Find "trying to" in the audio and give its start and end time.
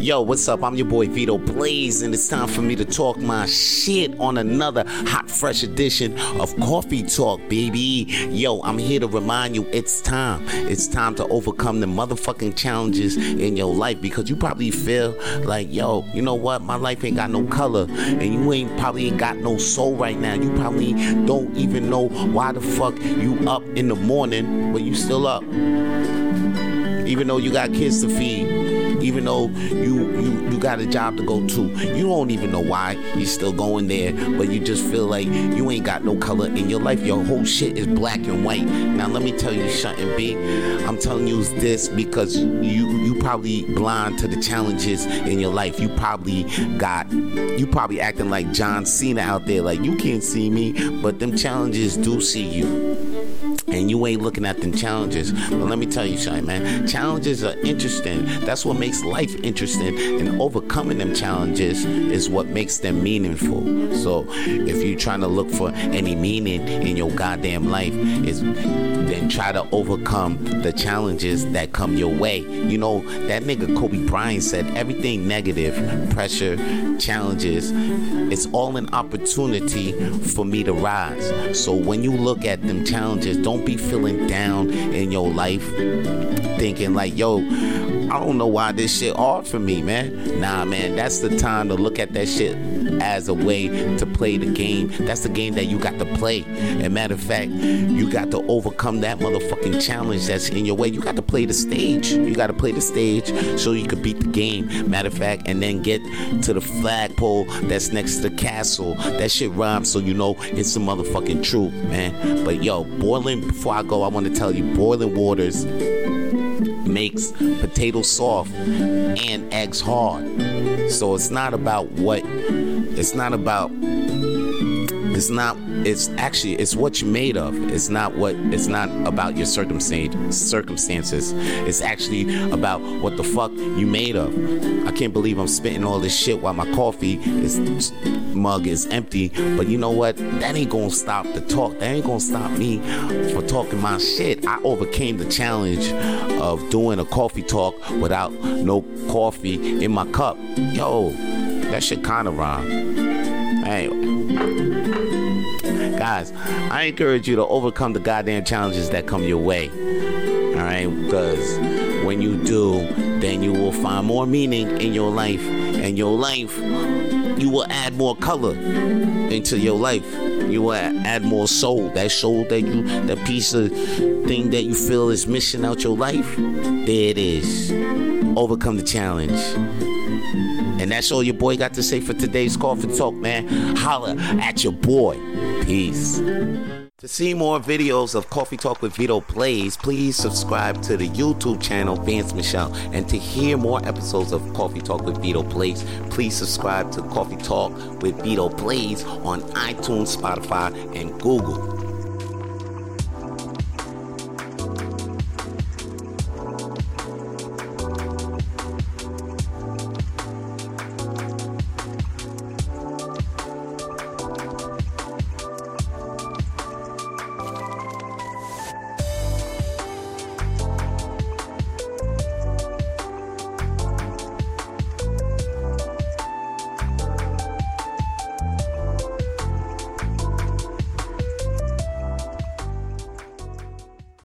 64.98-65.28